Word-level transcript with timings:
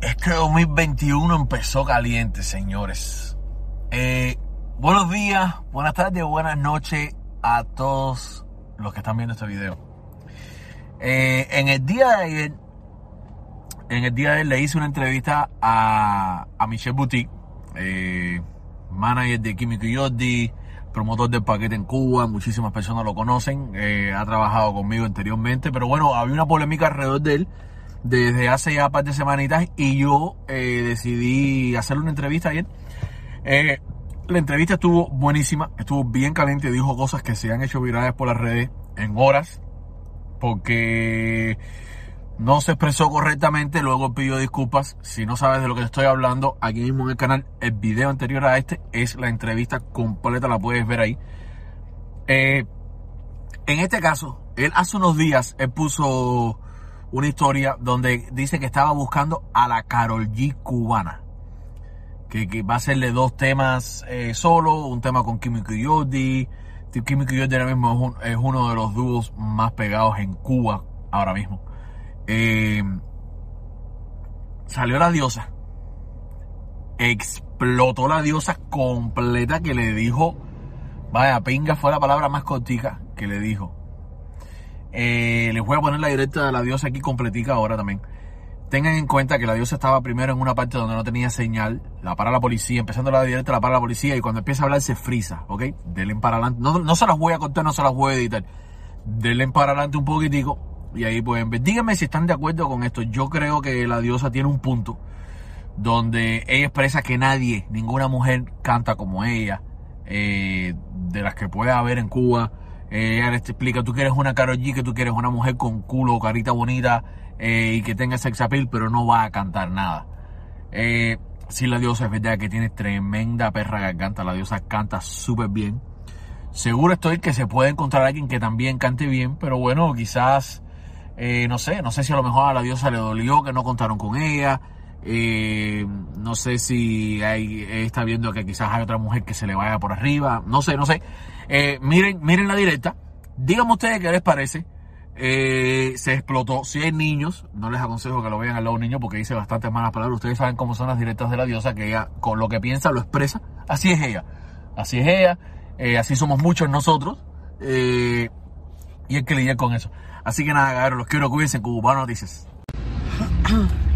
Este 0.00 0.30
2021 0.32 1.36
empezó 1.36 1.84
caliente, 1.84 2.42
señores. 2.42 3.36
Eh, 3.90 4.38
buenos 4.78 5.10
días, 5.10 5.56
buenas 5.72 5.92
tardes, 5.92 6.24
buenas 6.24 6.56
noches 6.56 7.14
a 7.42 7.64
todos 7.64 8.46
los 8.78 8.94
que 8.94 9.00
están 9.00 9.18
viendo 9.18 9.34
este 9.34 9.44
video. 9.44 9.76
Eh, 11.00 11.48
en 11.50 11.68
el 11.68 11.84
día 11.84 12.08
de 12.08 12.24
ayer, 12.24 12.52
en 13.90 14.04
el 14.04 14.14
día 14.14 14.30
de 14.30 14.34
ayer 14.36 14.46
le 14.46 14.60
hice 14.62 14.78
una 14.78 14.86
entrevista 14.86 15.50
a, 15.60 16.46
a 16.58 16.66
Michelle 16.66 16.96
Boutique, 16.96 17.30
eh, 17.76 18.40
manager 18.90 19.38
de 19.38 19.54
Químico 19.54 19.84
Jordi, 19.94 20.50
promotor 20.94 21.28
del 21.28 21.44
paquete 21.44 21.74
en 21.74 21.84
Cuba, 21.84 22.26
muchísimas 22.26 22.72
personas 22.72 23.04
lo 23.04 23.14
conocen, 23.14 23.72
ha 24.16 24.24
trabajado 24.24 24.72
conmigo 24.72 25.04
anteriormente, 25.04 25.70
pero 25.70 25.86
bueno, 25.86 26.14
había 26.14 26.32
una 26.32 26.46
polémica 26.46 26.86
alrededor 26.86 27.20
de 27.20 27.34
él 27.34 27.48
desde 28.02 28.48
hace 28.48 28.74
ya 28.74 28.86
un 28.86 28.92
par 28.92 29.04
de 29.04 29.12
semanitas 29.12 29.66
y 29.76 29.98
yo 29.98 30.36
eh, 30.48 30.82
decidí 30.86 31.76
hacerle 31.76 32.02
una 32.02 32.10
entrevista 32.10 32.50
ayer. 32.50 32.66
Eh, 33.44 33.78
la 34.28 34.38
entrevista 34.38 34.74
estuvo 34.74 35.08
buenísima, 35.08 35.70
estuvo 35.78 36.04
bien 36.04 36.34
caliente, 36.34 36.70
dijo 36.70 36.96
cosas 36.96 37.22
que 37.22 37.34
se 37.34 37.52
han 37.52 37.62
hecho 37.62 37.80
virales 37.80 38.12
por 38.12 38.28
las 38.28 38.36
redes 38.36 38.70
en 38.96 39.14
horas, 39.16 39.60
porque 40.38 41.58
no 42.38 42.60
se 42.60 42.72
expresó 42.72 43.10
correctamente, 43.10 43.82
luego 43.82 44.14
pidió 44.14 44.38
disculpas. 44.38 44.96
Si 45.02 45.26
no 45.26 45.36
sabes 45.36 45.62
de 45.62 45.68
lo 45.68 45.74
que 45.74 45.82
estoy 45.82 46.06
hablando, 46.06 46.56
aquí 46.60 46.80
mismo 46.80 47.04
en 47.04 47.10
el 47.10 47.16
canal, 47.16 47.46
el 47.60 47.72
video 47.72 48.08
anterior 48.08 48.44
a 48.44 48.56
este 48.56 48.80
es 48.92 49.16
la 49.16 49.28
entrevista 49.28 49.80
completa, 49.80 50.48
la 50.48 50.58
puedes 50.58 50.86
ver 50.86 51.00
ahí. 51.00 51.18
Eh, 52.28 52.64
en 53.66 53.80
este 53.80 54.00
caso, 54.00 54.40
él 54.56 54.72
hace 54.74 54.96
unos 54.96 55.16
días, 55.16 55.56
él 55.58 55.70
puso 55.70 56.60
una 57.12 57.26
historia 57.26 57.76
donde 57.80 58.28
dice 58.32 58.58
que 58.58 58.66
estaba 58.66 58.92
buscando 58.92 59.42
a 59.52 59.68
la 59.68 59.82
Carol 59.82 60.28
G 60.30 60.54
cubana. 60.62 61.22
Que, 62.28 62.62
va 62.62 62.74
a 62.74 62.76
hacerle 62.76 63.10
dos 63.10 63.36
temas 63.36 64.04
eh, 64.08 64.34
solo, 64.34 64.86
un 64.86 65.00
tema 65.00 65.24
con 65.24 65.40
Jordi. 65.40 66.48
Químico 67.04 67.34
y 67.34 67.38
Jordi 67.38 67.54
ahora 67.54 67.66
mismo 67.66 68.16
es 68.22 68.36
uno 68.36 68.68
de 68.68 68.74
los 68.74 68.94
dúos 68.94 69.32
más 69.36 69.72
pegados 69.72 70.18
en 70.18 70.34
Cuba 70.34 70.84
ahora 71.10 71.34
mismo. 71.34 71.60
Eh, 72.28 72.82
salió 74.66 74.98
la 74.98 75.10
diosa. 75.10 75.50
Explotó 76.98 78.06
la 78.06 78.22
diosa 78.22 78.56
completa 78.70 79.60
que 79.60 79.74
le 79.74 79.92
dijo, 79.92 80.36
vaya, 81.12 81.40
pinga 81.40 81.74
fue 81.74 81.90
la 81.90 81.98
palabra 81.98 82.28
más 82.28 82.44
cortica 82.44 83.00
que 83.16 83.26
le 83.26 83.40
dijo. 83.40 83.79
Eh, 84.92 85.50
les 85.52 85.62
voy 85.64 85.78
a 85.78 85.80
poner 85.80 86.00
la 86.00 86.08
directa 86.08 86.46
de 86.46 86.52
la 86.52 86.62
diosa 86.62 86.88
aquí 86.88 87.00
completica 87.00 87.54
ahora 87.54 87.76
también. 87.76 88.00
Tengan 88.70 88.94
en 88.94 89.06
cuenta 89.06 89.38
que 89.38 89.46
la 89.46 89.54
diosa 89.54 89.76
estaba 89.76 90.00
primero 90.00 90.32
en 90.32 90.40
una 90.40 90.54
parte 90.54 90.78
donde 90.78 90.94
no 90.94 91.02
tenía 91.02 91.28
señal, 91.30 91.82
la 92.02 92.14
para 92.14 92.30
la 92.30 92.38
policía, 92.38 92.80
empezando 92.80 93.10
la 93.10 93.22
directa 93.24 93.50
la 93.50 93.60
para 93.60 93.74
la 93.74 93.80
policía 93.80 94.14
y 94.14 94.20
cuando 94.20 94.38
empieza 94.38 94.62
a 94.62 94.66
hablar 94.66 94.80
se 94.80 94.94
frisa, 94.94 95.44
¿ok? 95.48 95.62
Denle 95.86 96.14
para 96.16 96.36
adelante, 96.36 96.60
no, 96.62 96.78
no 96.78 96.94
se 96.94 97.06
las 97.06 97.18
voy 97.18 97.32
a 97.32 97.38
contar, 97.38 97.64
no 97.64 97.72
se 97.72 97.82
las 97.82 97.92
voy 97.92 98.12
a 98.12 98.16
editar. 98.16 98.44
Denle 99.04 99.48
para 99.48 99.72
adelante 99.72 99.98
un 99.98 100.04
poquitico 100.04 100.70
y 100.94 101.04
ahí 101.04 101.20
ver. 101.20 101.60
Díganme 101.60 101.96
si 101.96 102.06
están 102.06 102.26
de 102.26 102.32
acuerdo 102.32 102.68
con 102.68 102.84
esto. 102.84 103.02
Yo 103.02 103.28
creo 103.28 103.60
que 103.60 103.86
la 103.86 104.00
diosa 104.00 104.30
tiene 104.30 104.48
un 104.48 104.60
punto 104.60 104.98
donde 105.76 106.44
ella 106.46 106.66
expresa 106.66 107.02
que 107.02 107.16
nadie, 107.16 107.66
ninguna 107.70 108.08
mujer 108.08 108.52
canta 108.62 108.96
como 108.96 109.24
ella, 109.24 109.62
eh, 110.06 110.74
de 110.94 111.22
las 111.22 111.34
que 111.34 111.48
puede 111.48 111.70
haber 111.70 111.98
en 111.98 112.08
Cuba. 112.08 112.52
Eh, 112.90 113.18
ella 113.18 113.30
les 113.30 113.42
explica, 113.42 113.82
tú 113.82 113.92
quieres 113.92 114.12
una 114.14 114.34
Karol 114.34 114.58
G, 114.58 114.74
que 114.74 114.82
tú 114.82 114.94
quieres 114.94 115.12
una 115.12 115.30
mujer 115.30 115.56
con 115.56 115.82
culo, 115.82 116.18
carita 116.18 116.52
bonita 116.52 117.04
eh, 117.38 117.74
y 117.76 117.82
que 117.82 117.94
tenga 117.94 118.18
sex 118.18 118.40
appeal, 118.40 118.68
pero 118.68 118.90
no 118.90 119.06
va 119.06 119.24
a 119.24 119.30
cantar 119.30 119.70
nada. 119.70 120.06
Eh, 120.72 121.18
sí, 121.48 121.66
la 121.66 121.78
diosa 121.78 122.06
es 122.06 122.10
verdad 122.10 122.38
que 122.38 122.48
tiene 122.48 122.68
tremenda 122.68 123.50
perra 123.50 123.80
garganta, 123.80 124.24
la 124.24 124.34
diosa 124.34 124.60
canta 124.60 125.00
súper 125.00 125.48
bien. 125.48 125.80
Seguro 126.52 126.94
estoy 126.94 127.18
que 127.18 127.32
se 127.32 127.46
puede 127.46 127.70
encontrar 127.70 128.04
alguien 128.04 128.26
que 128.26 128.40
también 128.40 128.78
cante 128.78 129.06
bien, 129.06 129.36
pero 129.36 129.56
bueno, 129.56 129.94
quizás, 129.94 130.62
eh, 131.16 131.46
no 131.48 131.58
sé, 131.58 131.80
no 131.82 131.92
sé 131.92 132.02
si 132.02 132.12
a 132.12 132.16
lo 132.16 132.24
mejor 132.24 132.50
a 132.50 132.54
la 132.54 132.62
diosa 132.62 132.90
le 132.90 132.98
dolió 132.98 133.42
que 133.42 133.52
no 133.52 133.62
contaron 133.62 133.98
con 133.98 134.16
ella. 134.16 134.60
Eh, 135.04 135.86
no 136.18 136.34
sé 136.34 136.58
si 136.58 137.22
hay, 137.22 137.62
está 137.62 138.04
viendo 138.04 138.32
que 138.32 138.44
quizás 138.44 138.68
hay 138.70 138.82
otra 138.82 138.98
mujer 138.98 139.24
que 139.24 139.34
se 139.34 139.46
le 139.46 139.54
vaya 139.54 139.78
por 139.78 139.92
arriba. 139.92 140.42
No 140.46 140.62
sé, 140.62 140.76
no 140.76 140.86
sé. 140.86 141.02
Eh, 141.48 141.78
miren, 141.80 142.20
miren 142.22 142.48
la 142.48 142.56
directa. 142.56 142.96
Díganme 143.36 143.72
ustedes 143.72 144.00
qué 144.00 144.10
les 144.10 144.22
parece. 144.22 144.66
Eh, 145.16 145.94
se 145.96 146.14
explotó. 146.14 146.64
Si 146.64 146.82
hay 146.82 146.92
niños, 146.92 147.46
no 147.54 147.70
les 147.70 147.80
aconsejo 147.80 148.22
que 148.22 148.30
lo 148.30 148.38
vean 148.38 148.56
al 148.56 148.64
lado 148.64 148.76
de 148.76 148.76
un 148.76 148.82
niño 148.82 149.00
porque 149.00 149.18
dice 149.18 149.34
bastantes 149.34 149.70
malas 149.70 149.92
palabras. 149.92 150.16
Ustedes 150.16 150.38
saben 150.38 150.56
cómo 150.56 150.74
son 150.74 150.88
las 150.88 150.98
directas 150.98 151.30
de 151.30 151.36
la 151.36 151.46
diosa, 151.46 151.74
que 151.74 151.88
ella 151.88 152.08
con 152.20 152.38
lo 152.38 152.48
que 152.48 152.60
piensa 152.60 152.90
lo 152.90 153.00
expresa. 153.00 153.40
Así 153.68 153.90
es 153.90 154.00
ella. 154.02 154.24
Así 154.76 154.98
es 154.98 155.06
ella. 155.06 155.38
Así 155.98 156.14
somos 156.14 156.42
muchos 156.42 156.68
nosotros. 156.68 157.18
Y 157.60 159.16
hay 159.16 159.24
que 159.24 159.34
lidiar 159.34 159.56
con 159.56 159.74
eso. 159.74 159.90
Así 160.24 160.44
que 160.44 160.52
nada, 160.52 160.74
cabros, 160.74 160.98
los 160.98 161.06
quiero 161.06 161.30
cuídense 161.30 161.56
en 161.56 161.62
Cubano 161.62 162.00
Noticias. 162.00 162.46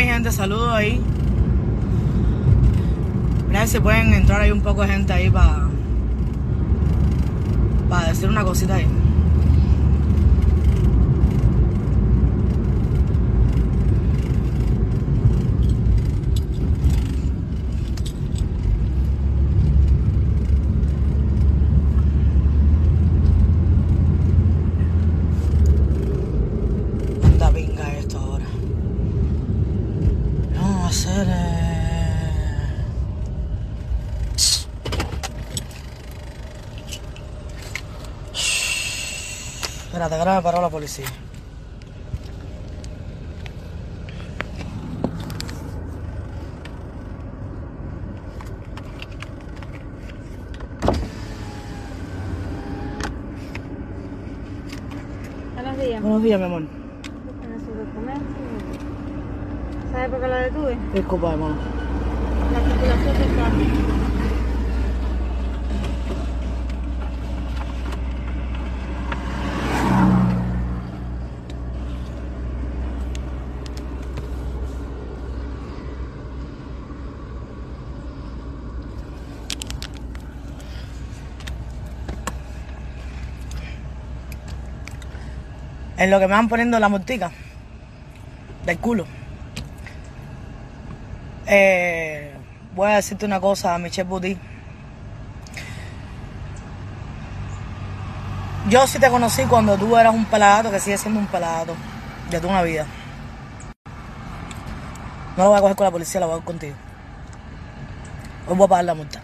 mi 0.00 0.06
gente, 0.06 0.32
saludos 0.32 0.72
ahí. 0.72 1.09
Mira 3.60 3.68
si 3.68 3.78
pueden 3.78 4.14
entrar 4.14 4.40
ahí 4.40 4.50
un 4.50 4.62
poco 4.62 4.80
de 4.80 4.88
gente 4.88 5.12
ahí 5.12 5.28
para 5.28 5.68
para 7.90 8.08
decir 8.08 8.26
una 8.26 8.42
cosita 8.42 8.76
ahí. 8.76 8.86
Anda 27.24 27.50
pinga 27.50 27.92
esto 27.98 28.18
ahora. 28.18 28.46
Vamos 30.54 30.82
a 30.82 30.88
hacer. 30.88 31.26
eh, 31.28 31.70
Ahora 40.20 40.34
me 40.34 40.42
paró 40.42 40.60
la 40.60 40.68
policía. 40.68 41.06
Buenos 55.54 55.78
días. 55.78 56.02
Buenos 56.02 56.22
días, 56.22 56.38
mi 56.38 56.44
amor. 56.44 56.62
En 56.64 56.68
su 57.60 57.72
documento. 57.72 58.20
¿Sabe 59.90 60.08
por 60.10 60.20
qué 60.20 60.28
la 60.28 60.36
detuve? 60.36 60.78
Disculpa, 60.92 61.32
hermano. 61.32 61.54
La 62.52 62.60
circulación 62.68 63.18
del 63.18 63.36
carro. 63.36 64.09
En 86.00 86.10
lo 86.10 86.18
que 86.18 86.26
me 86.26 86.32
van 86.32 86.48
poniendo 86.48 86.78
la 86.80 86.88
multica 86.88 87.30
del 88.64 88.78
culo. 88.78 89.04
Eh, 91.46 92.32
voy 92.74 92.90
a 92.90 92.96
decirte 92.96 93.26
una 93.26 93.38
cosa, 93.38 93.76
Michelle 93.76 94.08
Boutique. 94.08 94.40
Yo 98.70 98.86
sí 98.86 98.98
te 98.98 99.10
conocí 99.10 99.44
cuando 99.44 99.76
tú 99.76 99.94
eras 99.94 100.14
un 100.14 100.24
pelado, 100.24 100.70
que 100.70 100.80
sigue 100.80 100.96
siendo 100.96 101.20
un 101.20 101.26
pelado. 101.26 101.76
de 102.30 102.40
toda 102.40 102.54
una 102.54 102.62
vida. 102.62 102.86
No 105.36 105.44
lo 105.44 105.50
voy 105.50 105.58
a 105.58 105.60
coger 105.60 105.76
con 105.76 105.84
la 105.84 105.90
policía, 105.90 106.20
lo 106.20 106.28
voy 106.28 106.32
a 106.32 106.36
coger 106.36 106.46
contigo. 106.46 106.76
Hoy 108.48 108.56
voy 108.56 108.64
a 108.64 108.68
pagar 108.68 108.84
la 108.86 108.94
multa. 108.94 109.20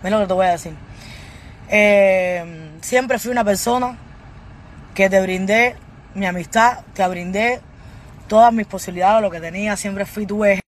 Mira 0.00 0.16
lo 0.16 0.22
que 0.22 0.28
te 0.28 0.34
voy 0.34 0.46
a 0.46 0.50
decir. 0.50 0.76
Eh, 1.68 2.70
siempre 2.82 3.18
fui 3.18 3.32
una 3.32 3.42
persona 3.42 3.96
que 4.94 5.10
te 5.10 5.20
brindé 5.20 5.76
mi 6.14 6.26
amistad, 6.26 6.80
te 6.94 7.06
brindé 7.06 7.60
todas 8.28 8.52
mis 8.52 8.66
posibilidades, 8.66 9.22
lo 9.22 9.30
que 9.30 9.40
tenía, 9.40 9.76
siempre 9.76 10.06
fui 10.06 10.26
tu 10.26 10.44
eje. 10.44 10.63